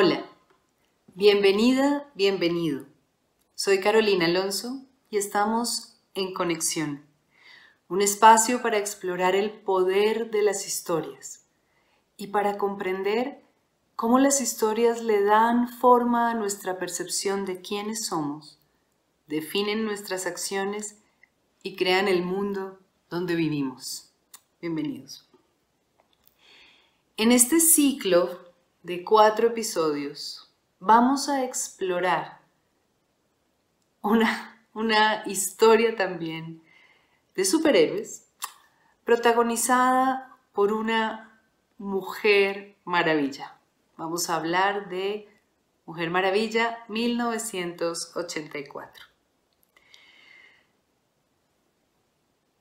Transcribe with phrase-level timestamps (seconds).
[0.00, 0.24] Hola,
[1.16, 2.86] bienvenida, bienvenido.
[3.56, 7.04] Soy Carolina Alonso y estamos en Conexión,
[7.88, 11.48] un espacio para explorar el poder de las historias
[12.16, 13.42] y para comprender
[13.96, 18.60] cómo las historias le dan forma a nuestra percepción de quiénes somos,
[19.26, 20.98] definen nuestras acciones
[21.64, 22.78] y crean el mundo
[23.10, 24.12] donde vivimos.
[24.60, 25.28] Bienvenidos.
[27.16, 28.47] En este ciclo
[28.88, 32.40] de cuatro episodios vamos a explorar
[34.00, 36.62] una, una historia también
[37.34, 38.30] de superhéroes
[39.04, 41.38] protagonizada por una
[41.76, 43.58] mujer maravilla.
[43.98, 45.28] Vamos a hablar de
[45.84, 49.04] Mujer Maravilla 1984.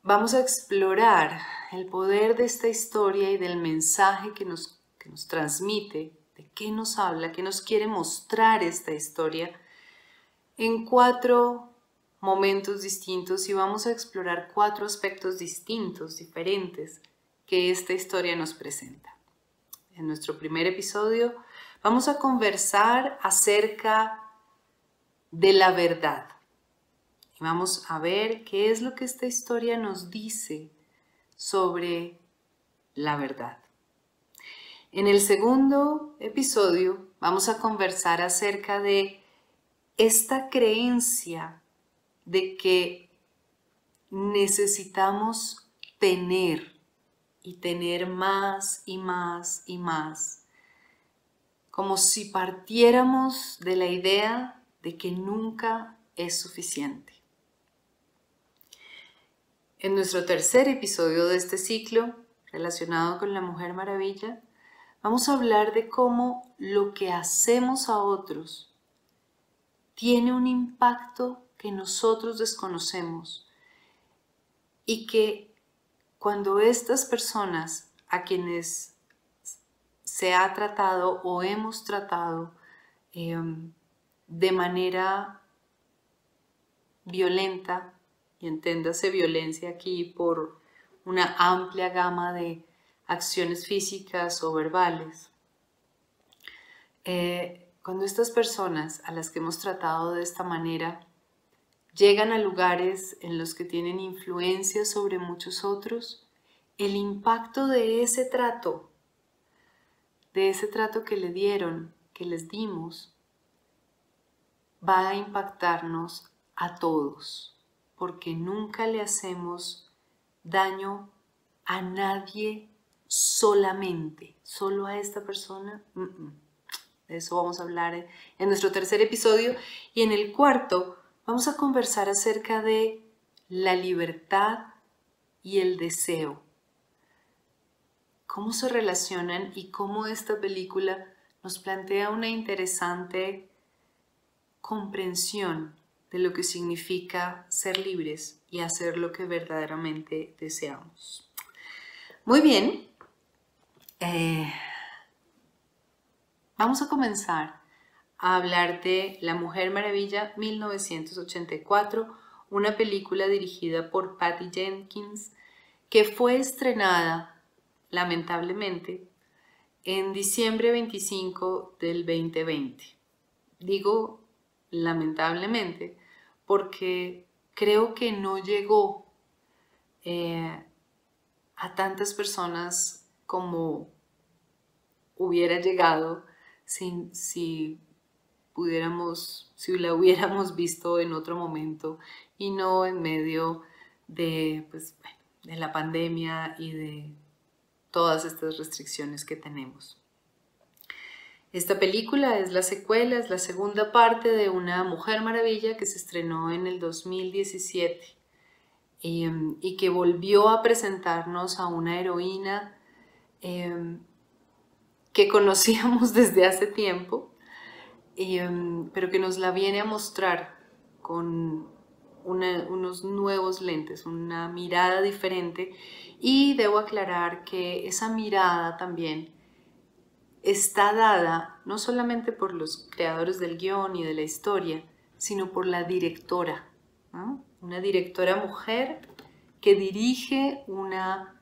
[0.03, 1.39] Vamos a explorar
[1.71, 4.77] el poder de esta historia y del mensaje que nos
[5.09, 9.59] nos transmite, de qué nos habla, qué nos quiere mostrar esta historia,
[10.55, 11.73] en cuatro
[12.19, 17.01] momentos distintos y vamos a explorar cuatro aspectos distintos, diferentes,
[17.45, 19.15] que esta historia nos presenta.
[19.95, 21.35] En nuestro primer episodio
[21.81, 24.23] vamos a conversar acerca
[25.31, 26.27] de la verdad.
[27.39, 30.71] Y vamos a ver qué es lo que esta historia nos dice
[31.35, 32.19] sobre
[32.95, 33.66] la verdad.
[34.91, 39.21] En el segundo episodio vamos a conversar acerca de
[39.97, 41.61] esta creencia
[42.23, 43.09] de que
[44.09, 45.67] necesitamos
[45.99, 46.79] tener
[47.43, 50.45] y tener más y más y más,
[51.69, 57.13] como si partiéramos de la idea de que nunca es suficiente.
[59.79, 62.15] En nuestro tercer episodio de este ciclo,
[62.51, 64.41] relacionado con la Mujer Maravilla,
[65.07, 68.69] Vamos a hablar de cómo lo que hacemos a otros
[69.95, 73.47] tiene un impacto que nosotros desconocemos
[74.85, 75.55] y que
[76.19, 78.95] cuando estas personas a quienes
[80.03, 82.51] se ha tratado o hemos tratado
[83.13, 83.71] em,
[84.27, 85.39] de manera
[87.05, 87.93] violenta,
[88.41, 90.59] y enténdase violencia aquí por
[91.05, 92.66] una amplia gama de
[93.07, 95.29] acciones físicas o verbales.
[97.05, 101.07] Eh, cuando estas personas a las que hemos tratado de esta manera
[101.93, 106.27] llegan a lugares en los que tienen influencia sobre muchos otros,
[106.77, 108.89] el impacto de ese trato,
[110.33, 113.15] de ese trato que le dieron, que les dimos,
[114.87, 117.57] va a impactarnos a todos,
[117.95, 119.91] porque nunca le hacemos
[120.43, 121.09] daño
[121.65, 122.69] a nadie
[123.07, 125.83] solamente, solo a esta persona.
[127.07, 128.07] De eso vamos a hablar
[128.37, 129.55] en nuestro tercer episodio.
[129.93, 133.01] Y en el cuarto vamos a conversar acerca de
[133.49, 134.73] la libertad
[135.41, 136.41] y el deseo.
[138.25, 141.13] Cómo se relacionan y cómo esta película
[141.43, 143.49] nos plantea una interesante
[144.59, 145.75] comprensión
[146.11, 151.29] de lo que significa ser libres y hacer lo que verdaderamente deseamos.
[152.25, 152.87] Muy bien,
[153.99, 154.51] eh,
[156.57, 157.61] vamos a comenzar
[158.17, 162.15] a hablar de La Mujer Maravilla 1984,
[162.49, 165.33] una película dirigida por Patty Jenkins
[165.89, 167.41] que fue estrenada,
[167.89, 169.07] lamentablemente,
[169.83, 172.83] en diciembre 25 del 2020.
[173.59, 174.21] Digo
[174.69, 175.97] lamentablemente
[176.45, 179.05] porque creo que no llegó
[180.03, 180.63] eh,
[181.55, 182.96] a tantas personas
[183.27, 183.91] como
[185.17, 186.25] hubiera llegado
[186.65, 187.79] si, si
[188.53, 191.99] pudiéramos, si la hubiéramos visto en otro momento
[192.39, 193.61] y no en medio
[194.07, 194.95] de, pues,
[195.43, 197.13] de la pandemia y de
[197.91, 200.01] todas estas restricciones que tenemos.
[201.53, 205.97] Esta película es la secuela, es la segunda parte de Una Mujer Maravilla que se
[205.97, 207.99] estrenó en el 2017
[209.01, 209.27] y,
[209.61, 212.76] y que volvió a presentarnos a una heroína
[213.41, 213.99] Em,
[215.13, 217.31] que conocíamos desde hace tiempo,
[218.15, 220.57] em, pero que nos la viene a mostrar
[221.01, 221.67] con
[222.23, 225.71] unos nuevos lentes, una mirada diferente.
[226.19, 229.31] Y debo aclarar que esa mirada también
[230.43, 234.83] está dada no solamente por los creadores del guion y de la historia,
[235.17, 236.67] sino por la directora,
[237.61, 239.07] una directora mujer
[239.61, 241.36] que dirige una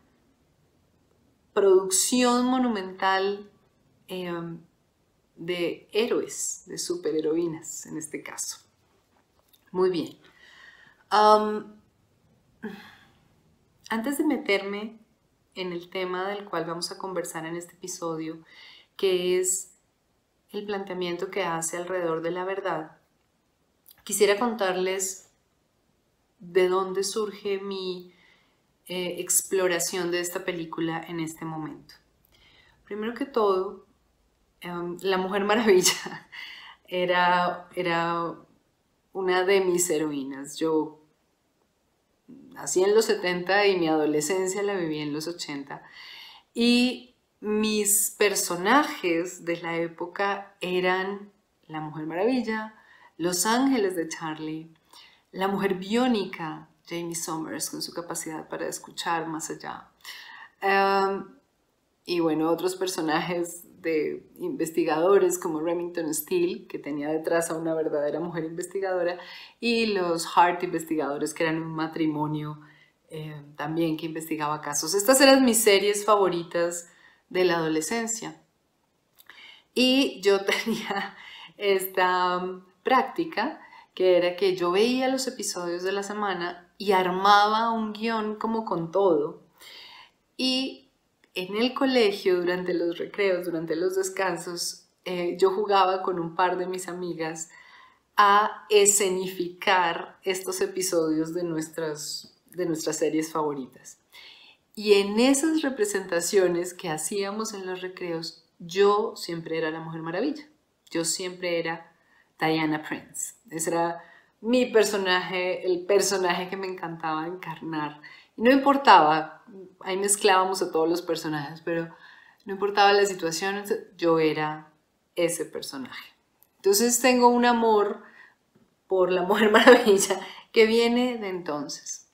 [1.55, 3.49] producción monumental
[4.09, 4.59] em,
[5.37, 8.57] de héroes, de superheroínas en este caso.
[9.71, 10.17] Muy bien.
[13.89, 14.99] antes de meterme
[15.55, 18.43] en el tema del cual vamos a conversar en este episodio,
[18.97, 19.77] que es
[20.49, 22.97] el planteamiento que hace alrededor de la verdad,
[24.03, 25.29] quisiera contarles
[26.39, 28.14] de dónde surge mi
[28.87, 31.95] eh, exploración de esta película en este momento.
[32.85, 33.85] Primero que todo,
[34.61, 36.29] em, La Mujer Maravilla
[36.87, 38.35] era, era
[39.13, 40.57] una de mis heroínas.
[40.57, 41.01] Yo
[42.27, 45.81] nací en los 70 y mi adolescencia la viví en los 80.
[46.53, 51.31] Y mis personajes de la época eran
[51.67, 52.75] la Mujer Maravilla,
[53.17, 54.71] Los Ángeles de Charlie,
[55.31, 59.87] la Mujer Biónica, Jamie Summers, con su capacidad para escuchar más allá.
[60.61, 61.25] Em,
[62.05, 68.19] y bueno, otros personajes de investigadores como Remington Steele, que tenía detrás a una verdadera
[68.19, 69.19] mujer investigadora,
[69.59, 72.59] y los Hart investigadores, que eran un matrimonio
[73.09, 74.93] eh, también que investigaba casos.
[74.93, 76.89] Estas eran mis series favoritas
[77.29, 78.41] de la adolescencia.
[79.73, 81.15] Y yo tenía
[81.57, 83.61] esta um, práctica
[83.95, 88.65] que era que yo veía los episodios de la semana y armaba un guion como
[88.65, 89.41] con todo.
[90.37, 90.91] Y
[91.33, 96.57] en el colegio, durante los recreos, durante los descansos, eh, yo jugaba con un par
[96.57, 97.49] de mis amigas
[98.17, 103.99] a escenificar estos episodios de nuestras, de nuestras series favoritas.
[104.73, 110.49] Y en esas representaciones que hacíamos en los recreos, yo siempre era la Mujer Maravilla.
[110.91, 111.95] Yo siempre era
[112.39, 113.34] Diana Prince.
[113.49, 114.03] Ese era
[114.41, 118.01] mi personaje, el personaje que me encantaba encarnar.
[118.37, 119.43] Y no importaba,
[119.81, 121.95] ahí mezclábamos a todos los personajes, pero
[122.45, 123.63] no importaba la situación,
[123.97, 124.71] yo era
[125.15, 126.13] ese personaje.
[126.57, 128.03] Entonces tengo un amor
[128.87, 130.19] por la Mujer Maravilla
[130.51, 132.07] que viene de entonces.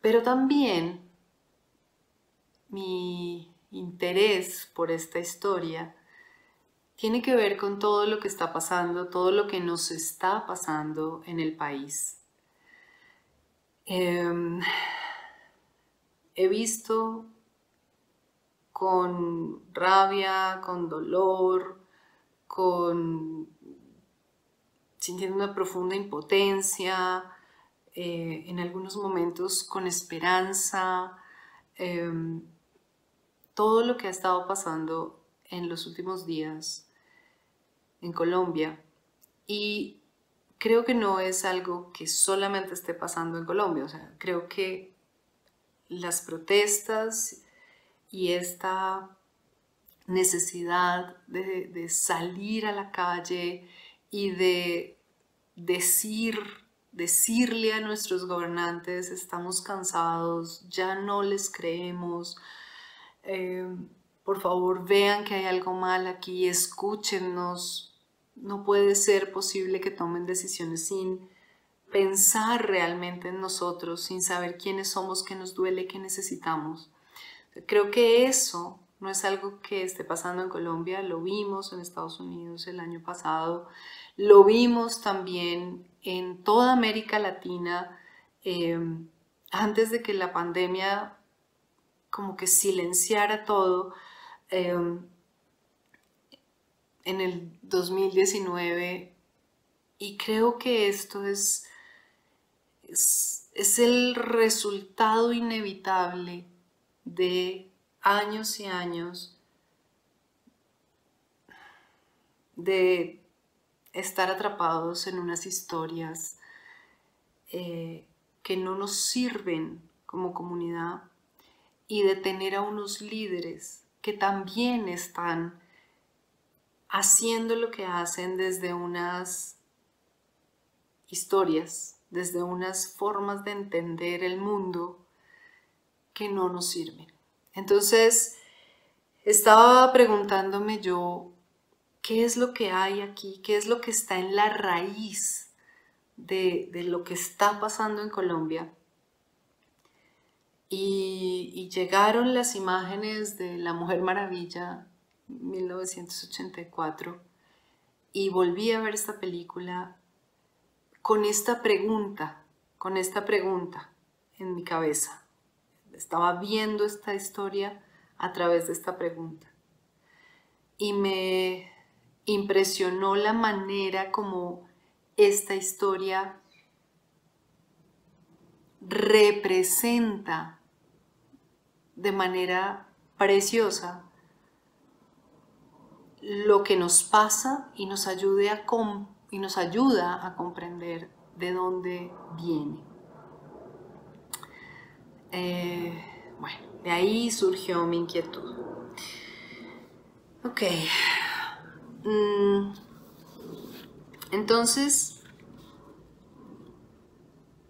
[0.00, 1.00] Pero también
[2.68, 5.94] mi interés por esta historia
[7.00, 11.22] tiene que ver con todo lo que está pasando, todo lo que nos está pasando
[11.24, 12.18] en el país.
[13.86, 14.60] Em,
[16.34, 17.24] he visto
[18.70, 21.78] con rabia, con dolor,
[22.46, 23.48] con
[24.98, 27.24] sintiendo una profunda impotencia,
[27.94, 31.16] eh, en algunos momentos con esperanza,
[31.76, 32.42] em,
[33.54, 36.89] todo lo que ha estado pasando en los últimos días
[38.00, 38.80] en Colombia.
[39.46, 40.00] Y
[40.58, 44.94] creo que no es algo que solamente esté pasando en Colombia, o sea, creo que
[45.88, 47.42] las protestas
[48.10, 49.16] y esta
[50.06, 53.68] necesidad de, salir a la calle
[54.10, 54.98] y de
[55.56, 56.38] decir
[56.92, 62.36] decirle a nuestros gobernantes, estamos cansados, ya no les creemos,
[63.22, 63.64] eh,
[64.24, 67.89] por favor vean que hay algo mal aquí, escúchennos,
[68.42, 71.28] no puede ser posible que tomen decisiones sin
[71.90, 76.90] pensar realmente en nosotros, sin saber quiénes somos, qué nos duele, qué necesitamos.
[77.66, 82.20] Creo que eso no es algo que esté pasando en Colombia, lo vimos en Estados
[82.20, 83.68] Unidos el año pasado,
[84.16, 87.98] lo vimos también en toda América Latina
[88.44, 89.08] em,
[89.50, 91.16] antes de que la pandemia
[92.10, 93.94] como que silenciara todo.
[94.48, 95.06] Em,
[97.04, 99.14] en el 2019
[99.98, 101.66] y creo que esto es,
[102.82, 106.46] es, el resultado inevitable
[107.04, 109.36] de años y años
[112.56, 113.20] de
[113.92, 116.38] estar atrapados en unas historias
[117.52, 118.06] eh,
[118.42, 121.02] que no nos sirven como comunidad
[121.88, 125.59] y de tener a unos líderes que también están
[126.90, 129.56] haciendo lo que hacen desde unas
[131.08, 135.06] historias, desde unas formas de entender el mundo
[136.12, 137.06] que no nos sirven.
[137.54, 138.36] Entonces,
[139.24, 141.32] estaba preguntándome yo,
[142.02, 145.52] qué es lo que hay aquí, qué es lo que está en la raíz
[146.16, 148.72] de, lo que está pasando en Colombia.
[150.68, 154.89] Y, llegaron las imágenes de La Mujer Maravilla
[155.40, 157.20] 1984
[158.12, 159.96] y volví a ver esta película
[161.02, 162.44] con esta pregunta,
[162.78, 163.92] con esta pregunta
[164.38, 165.24] en mi cabeza.
[165.92, 167.82] Estaba viendo esta historia
[168.18, 169.46] a través de esta pregunta.
[170.82, 171.70] y me
[172.24, 174.66] impresionó la manera como
[175.18, 176.40] esta historia
[178.80, 180.58] representa
[181.96, 184.09] de manera preciosa
[186.22, 188.64] lo que nos pasa y nos, ayude a
[189.30, 192.82] y nos ayuda a comprender de dónde viene.
[195.32, 196.04] Eh,
[196.38, 198.54] bueno, de ahí surgió mi inquietud.
[200.44, 200.62] Ok.
[202.04, 202.72] Mm,
[204.32, 205.22] entonces,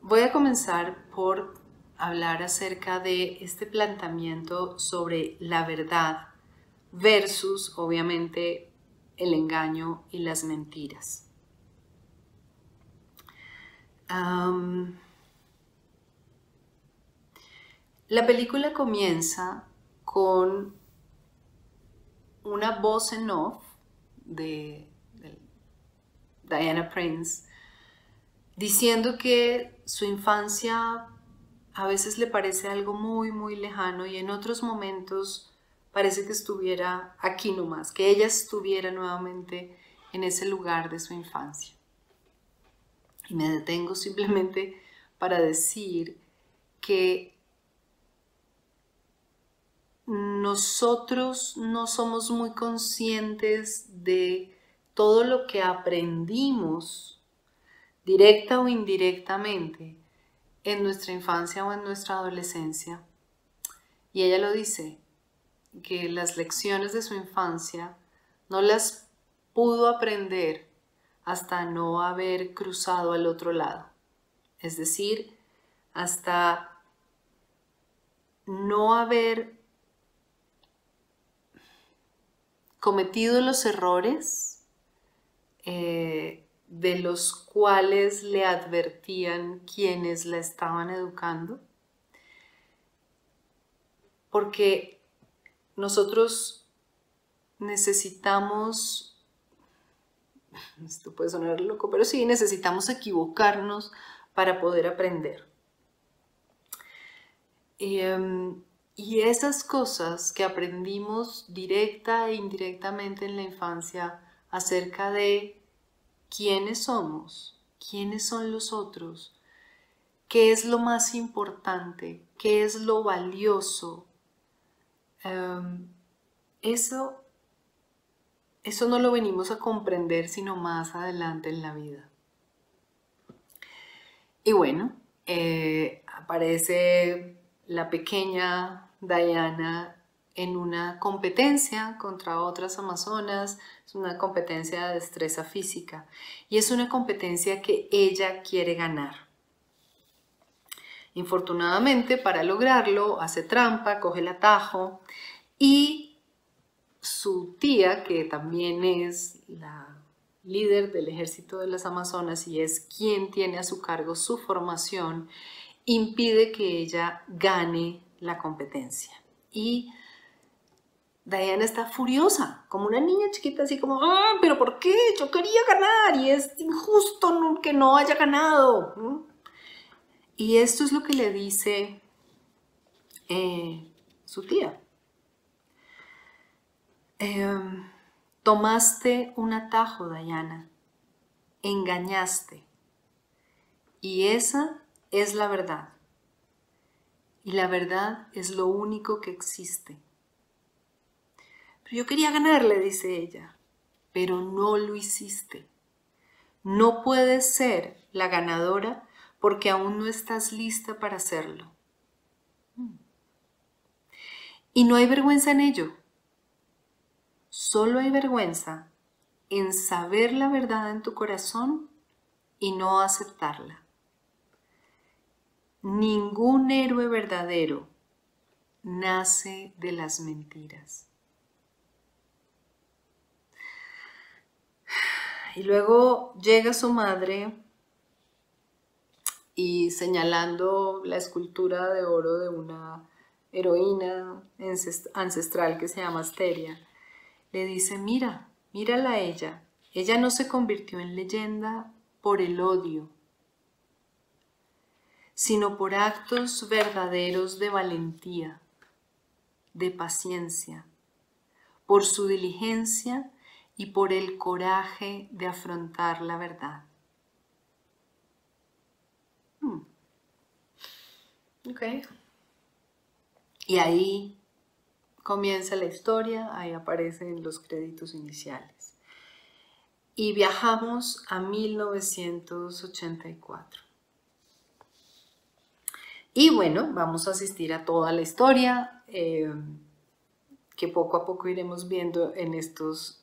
[0.03, 1.55] voy a comenzar por
[1.97, 6.30] hablar acerca de este planteamiento sobre la verdad
[6.93, 8.73] versus, obviamente,
[9.17, 11.27] el engaño y las mentiras.
[18.09, 19.69] la película comienza
[20.05, 20.75] con
[22.43, 23.63] una voz en off
[24.25, 24.89] de,
[26.43, 27.45] Diana Prince
[28.57, 31.07] diciendo que su infancia
[31.75, 35.50] a veces le parece algo muy, muy lejano y en otros momentos
[35.93, 39.77] parece que estuviera aquí nomás, que ella estuviera nuevamente
[40.13, 41.75] en ese lugar de su infancia.
[43.29, 44.81] Y me detengo simplemente
[45.19, 46.19] para decir
[46.81, 47.35] que
[50.07, 54.59] nosotros no somos muy conscientes de
[54.95, 57.21] todo lo que aprendimos,
[58.05, 59.97] directa o indirectamente,
[60.65, 63.03] en nuestra infancia o en nuestra adolescencia.
[64.13, 64.99] Y ella lo dice,
[65.83, 67.97] que las lecciones de su infancia
[68.49, 69.07] no las
[69.53, 70.69] pudo aprender
[71.25, 73.87] hasta no haber cruzado al otro lado.
[74.61, 75.37] Es decir,
[75.95, 76.71] hasta
[78.47, 79.55] no haber
[82.81, 84.63] cometido los errores
[85.65, 91.61] eh, de los cuales le advertían quienes la estaban educando.
[94.31, 95.00] Porque
[95.81, 96.67] nosotros
[97.59, 99.17] necesitamos,
[100.85, 103.93] esto puede sonar loco, pero sí, necesitamos equivocarnos
[104.35, 105.47] para poder aprender.
[107.79, 108.63] Em,
[108.95, 114.21] y esas cosas que aprendimos directa e indirectamente en la infancia
[114.51, 115.63] acerca de
[116.29, 119.35] quiénes somos, quiénes son los otros,
[120.29, 124.07] qué es lo más importante, qué es lo valioso,
[125.23, 125.89] Em,
[126.63, 127.25] eso,
[128.63, 132.09] eso no lo venimos a comprender sino más adelante en la vida.
[134.45, 134.93] Y bueno,
[135.27, 137.37] eh, aparece
[137.67, 139.97] la pequeña Diana
[140.35, 146.07] en una competencia contra otras amazonas, es una competencia de destreza física
[146.49, 149.30] y es una competencia que ella quiere ganar.
[151.15, 155.01] Infortunadamente, para lograrlo, hace trampa, coge el atajo
[155.59, 156.19] y
[157.01, 159.97] su tía, que también es la
[160.45, 165.29] líder del ejército de las Amazonas y es quien tiene a su cargo su formación,
[165.85, 169.13] impide que ella gane la competencia.
[169.51, 169.93] Y
[171.25, 174.95] Diana está furiosa, como una niña chiquita, así como, ah, pero ¿por qué?
[175.19, 179.27] Yo quería ganar y es injusto que no haya ganado.
[180.41, 182.01] Y esto es lo que le dice
[183.29, 183.87] eh,
[184.25, 184.81] su tía.
[187.19, 187.87] Em,
[188.43, 190.67] tomaste un atajo, Dayana,
[191.63, 192.65] engañaste.
[194.01, 195.91] Y esa es la verdad.
[197.45, 199.99] Y la verdad es lo único que existe.
[201.85, 203.59] Pero yo quería ganarle, dice ella,
[204.15, 205.69] pero no lo hiciste.
[206.63, 209.07] No puedes ser la ganadora
[209.41, 211.71] porque aún no estás lista para hacerlo.
[214.73, 215.97] Y no hay vergüenza en ello.
[217.49, 218.89] Solo hay vergüenza
[219.49, 221.91] en saber la verdad en tu corazón
[222.61, 223.83] y no aceptarla.
[225.83, 227.89] Ningún héroe verdadero
[228.83, 231.07] nace de las mentiras.
[235.57, 237.53] Y luego llega su madre
[239.61, 243.07] y señalando la escultura de oro de una
[243.53, 244.43] heroína
[245.13, 246.81] ancestral que se llama Asteria,
[247.53, 249.63] le dice, mira, mírala a ella,
[249.93, 253.11] ella no se convirtió en leyenda por el odio,
[255.35, 258.63] sino por actos verdaderos de valentía,
[259.75, 260.87] de paciencia,
[261.85, 263.31] por su diligencia
[263.77, 266.85] y por el coraje de afrontar la verdad.
[269.61, 269.81] Hmm.
[273.67, 274.39] Y ahí
[275.23, 278.97] comienza la historia, ahí aparecen los créditos iniciales.
[280.17, 283.83] Y viajamos a 1984.
[286.35, 289.53] Y bueno, vamos a asistir a toda la historia eh,
[290.77, 293.21] que poco a poco iremos viendo en estos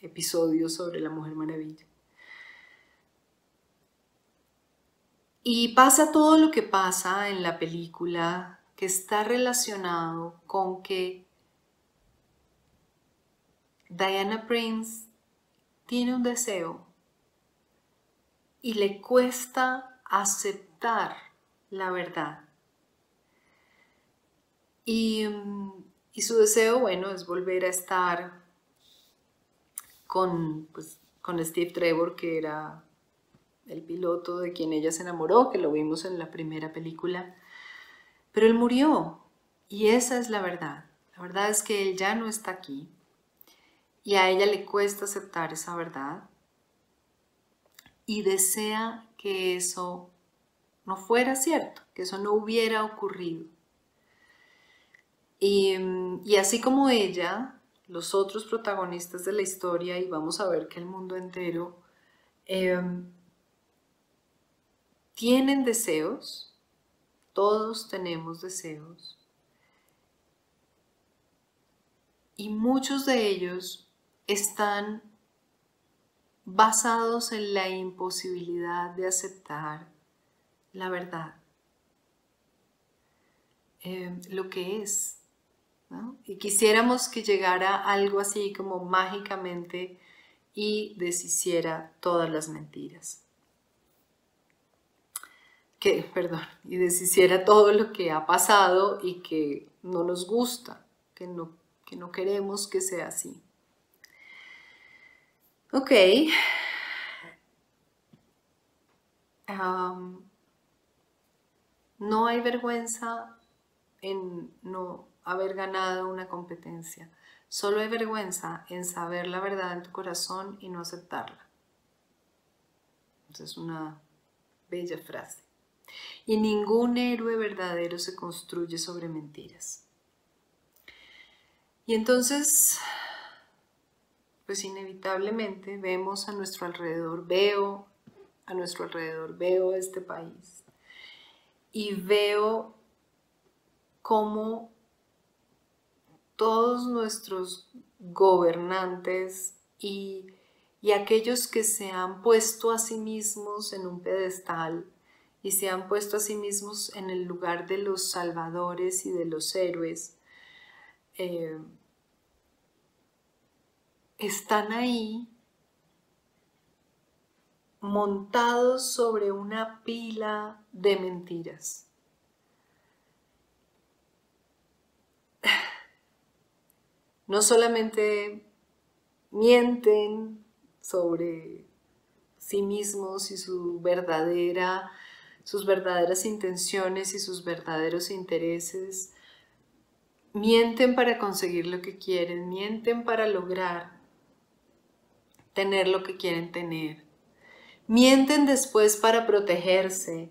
[0.00, 1.85] episodios sobre la Mujer Maravilla.
[5.48, 11.24] Y pasa todo lo que pasa en la película que está relacionado con que
[13.88, 15.06] Diana Prince
[15.86, 16.84] tiene un deseo
[18.60, 21.14] y le cuesta aceptar
[21.70, 22.40] la verdad.
[24.84, 25.28] Y,
[26.18, 28.42] su deseo, bueno, es volver a estar
[30.08, 32.82] con, pues, con Steve Trevor, que era
[33.68, 37.34] el piloto de quien ella se enamoró, que lo vimos en la primera película.
[38.32, 39.20] Pero él murió
[39.68, 40.84] y esa es la verdad.
[41.16, 42.88] La verdad es que él ya no está aquí
[44.04, 46.22] y a ella le cuesta aceptar esa verdad
[48.06, 50.10] y desea que eso
[50.84, 53.44] no fuera cierto, que eso no hubiera ocurrido.
[55.38, 55.76] Y,
[56.38, 60.86] así como ella, los otros protagonistas de la historia, y vamos a ver que el
[60.86, 61.76] mundo entero,
[62.46, 63.10] em,
[65.16, 66.54] tienen deseos,
[67.32, 69.18] todos tenemos deseos,
[72.36, 73.88] y muchos de ellos
[74.26, 75.02] están
[76.44, 79.88] basados en la imposibilidad de aceptar
[80.74, 81.36] la verdad,
[83.80, 85.22] eh, lo que es.
[86.24, 89.98] Y quisiéramos que llegara algo así como mágicamente
[90.52, 93.25] y deshiciera todas las mentiras.
[96.14, 101.52] Perdón, y deshiciera todo lo que ha pasado y que no nos gusta, que no,
[101.84, 103.42] que no queremos que sea así.
[105.72, 105.92] Ok.
[111.98, 113.38] No hay vergüenza
[114.00, 117.10] en no haber ganado una competencia.
[117.48, 121.46] Solo hay vergüenza en saber la verdad en tu corazón y no aceptarla.
[123.38, 124.00] Es una
[124.68, 125.45] bella frase.
[126.26, 129.84] Y ningún héroe verdadero se construye sobre mentiras.
[131.86, 132.80] Y entonces,
[134.44, 137.86] pues inevitablemente vemos a nuestro alrededor, veo
[138.46, 140.64] a nuestro alrededor, veo este país
[141.72, 142.74] y veo
[144.02, 144.72] cómo
[146.36, 147.68] todos nuestros
[148.00, 150.26] gobernantes y,
[150.80, 154.86] y, aquellos que se han puesto a sí mismos en un pedestal
[155.46, 159.26] y se han puesto a sí mismos en el lugar de los salvadores y de
[159.26, 160.16] los héroes,
[161.14, 161.56] eh,
[164.18, 165.28] están ahí
[167.78, 171.86] montados sobre una pila de mentiras.
[177.28, 178.44] No solamente
[179.30, 180.44] mienten
[180.80, 181.68] sobre
[182.36, 184.90] sí mismos y su verdadera,
[185.46, 189.14] sus verdaderas intenciones y sus verdaderos intereses,
[190.34, 193.98] mienten para conseguir lo que quieren, mienten para lograr
[195.54, 197.06] tener lo que quieren tener
[197.86, 200.30] mienten después para protegerse.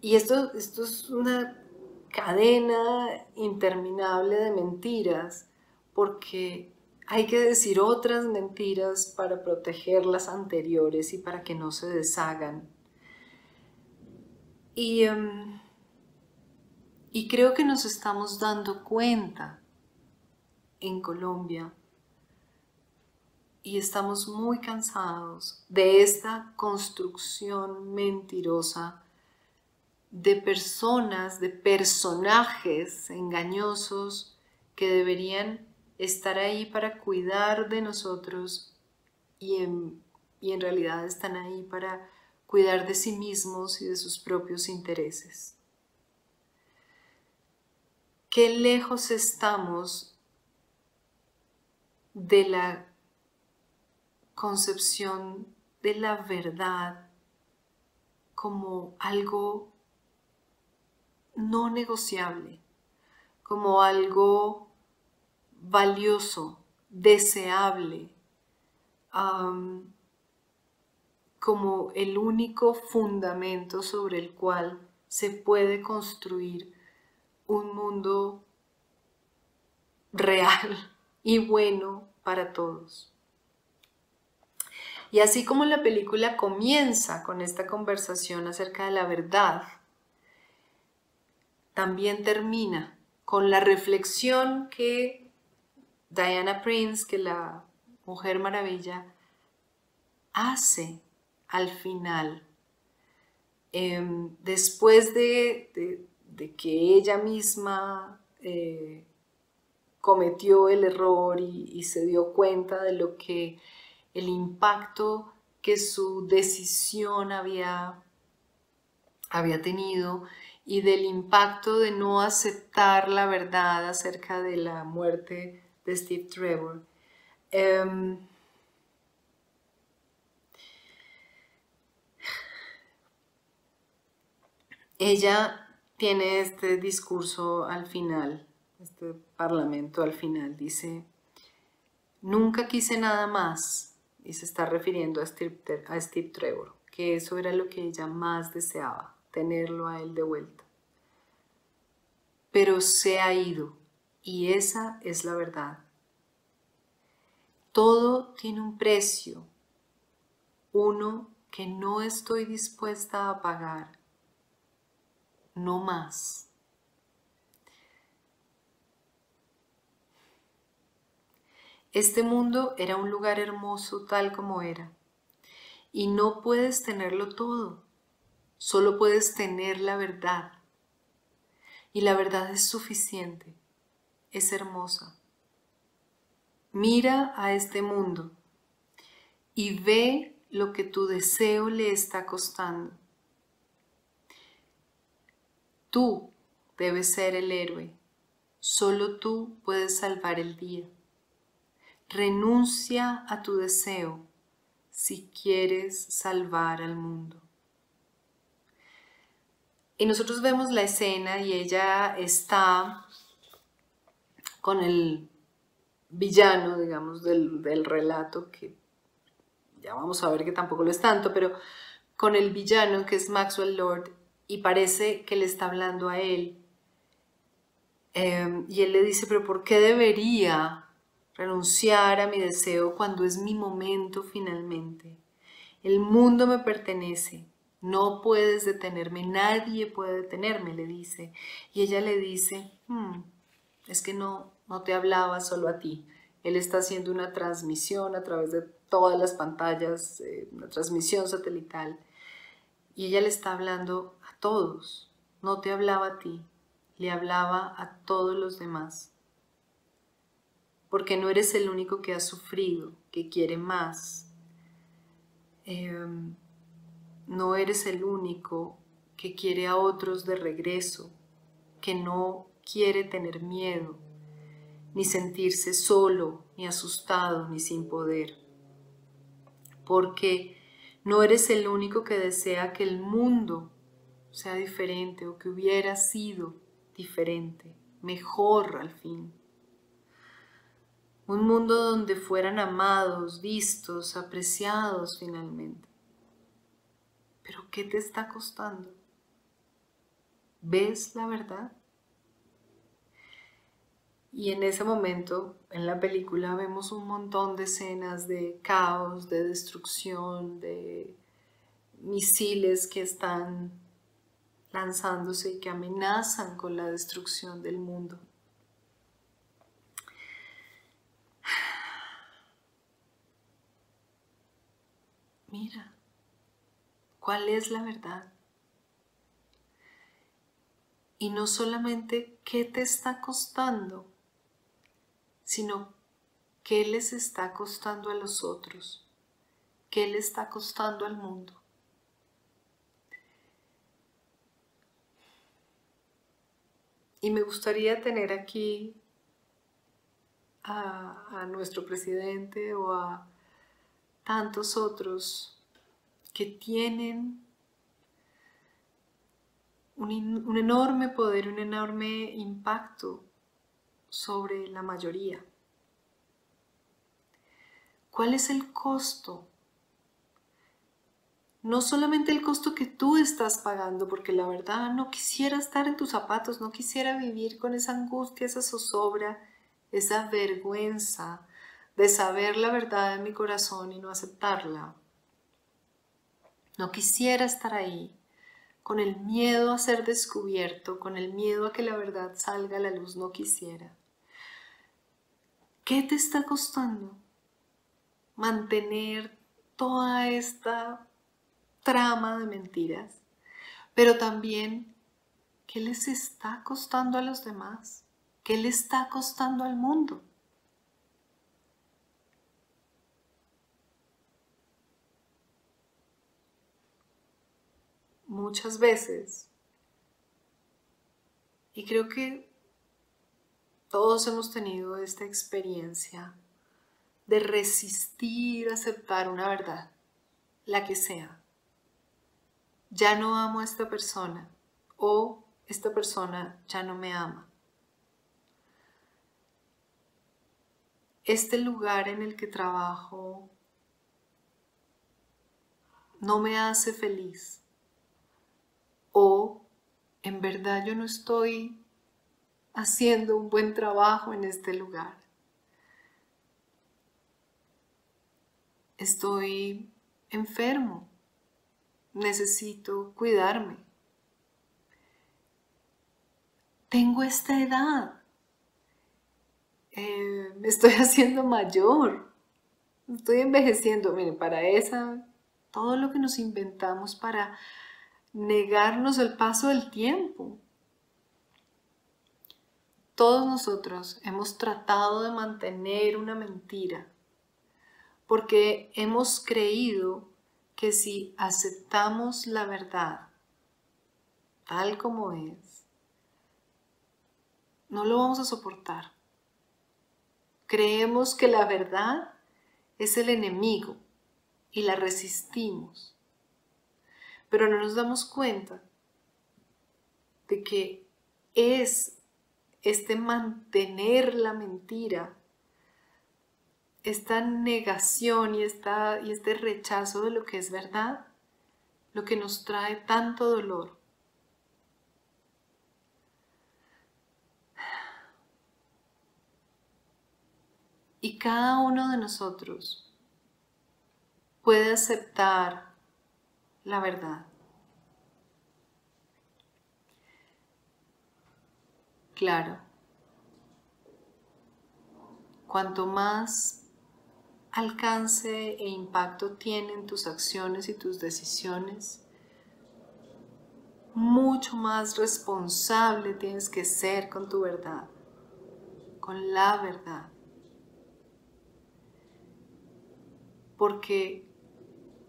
[0.00, 1.62] Y esto, esto es una
[2.10, 5.48] cadena interminable de mentiras,
[5.94, 6.72] porque
[7.06, 12.68] hay que decir otras mentiras para proteger las anteriores y para que no se deshagan.
[14.74, 15.60] Y, em,
[17.10, 19.60] y creo que nos estamos dando cuenta
[20.80, 21.72] en Colombia
[23.62, 29.02] y estamos muy cansados de esta construcción mentirosa
[30.10, 34.36] de personas, de personajes engañosos
[34.74, 35.66] que deberían
[35.98, 38.74] estar ahí para cuidar de nosotros
[39.38, 40.02] y en,
[40.40, 42.10] y en realidad están ahí para
[42.52, 45.56] cuidar de sí mismos y de sus propios intereses.
[48.28, 50.14] Qué lejos estamos
[52.12, 52.86] de la
[54.34, 55.46] concepción
[55.82, 57.08] de la verdad
[58.34, 59.72] como algo
[61.34, 62.60] no negociable,
[63.42, 64.68] como algo
[65.62, 66.58] valioso
[66.90, 68.10] deseable,
[71.42, 74.78] como el único fundamento sobre el cual
[75.08, 76.72] se puede construir
[77.48, 78.44] un mundo
[80.12, 80.92] real
[81.24, 83.12] y bueno para todos.
[85.10, 89.64] Y así como la película comienza con esta conversación acerca de la verdad,
[91.74, 95.28] también termina con la reflexión que
[96.08, 97.64] Diana Prince, que la
[98.06, 99.06] Mujer Maravilla,
[100.32, 101.02] hace
[101.52, 102.42] al final.
[103.72, 105.70] Em, después de,
[106.56, 109.04] que ella misma eh,
[110.00, 113.58] cometió el error y, se dio cuenta de lo que
[114.14, 118.02] el impacto que su decisión había,
[119.30, 120.24] había tenido
[120.64, 126.82] y del impacto de no aceptar la verdad acerca de la muerte de Steve Trevor.
[127.50, 128.18] Em,
[135.10, 138.46] ella tiene este discurso al final,
[138.80, 141.04] este parlamento al final, dice,
[142.20, 147.38] nunca quise nada más, y se está refiriendo a Steve, a Steve Trevor, que eso
[147.38, 150.64] era lo que ella más deseaba, tenerlo a él de vuelta.
[152.50, 153.76] Pero se ha ido,
[154.22, 155.78] y esa es la verdad.
[157.72, 159.46] Todo tiene un precio,
[160.72, 164.01] uno que no estoy dispuesta a pagar
[165.54, 166.48] no más.
[171.92, 174.90] Este mundo era un lugar hermoso tal como era.
[175.92, 177.82] Y no puedes tenerlo todo,
[178.56, 180.52] solo puedes tener la verdad.
[181.92, 183.54] Y la verdad es suficiente,
[184.30, 185.14] es hermosa.
[186.72, 188.30] Mira a este mundo
[189.54, 193.01] y ve lo que tu deseo le está costando.
[195.92, 196.32] Tú
[196.78, 197.92] debes ser el héroe.
[198.60, 200.88] Solo tú puedes salvar el día.
[202.08, 204.24] Renuncia a tu deseo
[204.90, 207.36] si quieres salvar al mundo.
[209.98, 213.06] Y nosotros vemos la escena y ella está
[214.62, 215.28] con el
[216.08, 218.74] villano, digamos, del, relato, que
[219.82, 221.52] ya vamos a ver que tampoco lo es tanto, pero
[222.16, 224.21] con el villano que es Maxwell Lord
[224.52, 226.58] y parece que le está hablando a él.
[228.12, 230.84] Em, y él le dice, pero ¿por qué debería
[231.34, 235.16] renunciar a mi deseo cuando es mi momento finalmente?
[235.82, 237.46] El mundo me pertenece,
[237.80, 241.32] no puedes detenerme, nadie puede detenerme, le dice.
[241.72, 243.22] Y ella le dice, hmm,
[243.86, 246.06] es que no, no te hablaba solo a ti.
[246.44, 248.60] Él está haciendo una transmisión a través de
[248.90, 251.98] todas las pantallas, eh, una transmisión satelital.
[252.94, 255.08] Y ella le está hablando todos.
[255.40, 256.42] No te hablaba a ti,
[256.98, 259.12] le hablaba a todos los demás.
[260.90, 264.30] Porque no eres el único que ha sufrido, que quiere más.
[265.64, 266.34] Em,
[267.26, 268.76] no eres el único
[269.16, 271.10] que quiere a otros de regreso,
[271.80, 273.96] que no quiere tener miedo,
[274.92, 278.36] ni sentirse solo, ni asustado, ni sin poder.
[279.86, 280.56] Porque
[281.04, 283.71] no eres el único que desea que el mundo
[284.32, 286.54] sea diferente o que hubiera sido
[286.96, 289.32] diferente, mejor al fin.
[291.26, 295.88] Un mundo donde fueran amados, vistos, apreciados finalmente.
[297.42, 298.92] Pero ¿qué te está costando?
[300.60, 301.72] ¿Ves la verdad?
[304.32, 309.44] Y en ese momento, en la película, vemos un montón de escenas de caos, de
[309.44, 311.14] destrucción, de
[312.00, 313.81] misiles que están
[314.72, 318.18] lanzándose y que amenazan con la destrucción del mundo.
[325.48, 325.92] Mira,
[327.20, 328.32] ¿cuál es la verdad?
[331.18, 334.06] Y no solamente qué te está costando,
[335.44, 335.92] sino
[336.64, 339.04] qué les está costando a los otros,
[339.90, 341.61] qué le está costando al mundo.
[347.22, 348.94] Y me gustaría tener aquí
[350.64, 353.26] a, nuestro presidente o a
[354.24, 355.56] tantos otros
[356.34, 357.44] que tienen
[359.94, 363.22] un, un, enorme poder, un enorme impacto
[364.08, 365.44] sobre la mayoría.
[368.10, 369.46] ¿Cuál es el costo?
[371.62, 375.96] No solamente el costo que tú estás pagando, porque la verdad no quisiera estar en
[375.96, 379.38] tus zapatos, no quisiera vivir con esa angustia, esa zozobra,
[379.92, 381.46] esa vergüenza
[381.96, 384.94] de saber la verdad en mi corazón y no aceptarla.
[386.78, 388.12] No quisiera estar ahí
[388.82, 392.80] con el miedo a ser descubierto, con el miedo a que la verdad salga a
[392.80, 393.94] la luz, no quisiera.
[395.84, 397.16] ¿Qué te está costando
[398.34, 399.38] mantener
[399.76, 401.06] toda esta
[401.82, 403.20] trama de mentiras?
[403.94, 404.94] Pero también,
[405.66, 408.04] ¿qué les está costando a los demás?
[408.42, 410.22] ¿Qué le está costando al mundo?
[418.32, 419.48] muchas veces.
[421.74, 422.50] Y creo que
[423.88, 426.34] todos hemos tenido esta experiencia
[427.26, 429.90] de resistir a aceptar una verdad,
[430.64, 431.41] la que sea.
[432.94, 434.50] Ya no amo a esta persona
[434.98, 437.48] o esta persona ya no me ama.
[441.24, 443.48] Este lugar en el que trabajo
[446.20, 447.62] no me hace feliz
[449.12, 449.64] o
[450.22, 451.82] en verdad yo no estoy
[452.74, 455.16] haciendo un buen trabajo en este lugar.
[458.98, 459.90] Estoy
[460.28, 461.08] enfermo,
[462.12, 463.76] necesito cuidarme.
[466.88, 468.20] Tengo esta edad,
[469.92, 472.30] eh, me estoy haciendo mayor,
[473.12, 474.12] estoy envejeciendo.
[474.12, 475.26] Miren, para esa,
[475.70, 477.58] todo lo que nos inventamos para
[478.32, 480.58] negarnos el paso del tiempo.
[483.14, 487.06] Todos nosotros hemos tratado de mantener una mentira
[488.26, 490.31] porque hemos creído
[490.82, 493.28] que si aceptamos la verdad
[494.66, 495.84] tal como es,
[497.88, 499.12] no lo vamos a soportar.
[500.66, 502.34] Creemos que la verdad
[502.98, 503.94] es el enemigo
[504.72, 506.16] y la resistimos
[507.48, 508.82] pero no nos damos cuenta
[510.48, 511.06] de que
[511.54, 512.18] es
[512.82, 515.36] este mantener la mentira,
[517.04, 521.26] esta negación y, esta, y este rechazo de lo que es verdad,
[522.12, 523.98] lo que nos trae tanto dolor.
[531.20, 533.12] Y cada uno de nosotros
[534.62, 535.94] puede aceptar
[536.84, 537.46] la verdad.
[542.34, 542.76] Claro,
[545.68, 546.81] cuanto más
[547.72, 552.22] alcance e impacto tienen tus acciones y tus decisiones,
[554.14, 558.08] mucho más responsable tienes que ser con tu verdad,
[559.20, 560.28] con la verdad.
[563.78, 564.46] Porque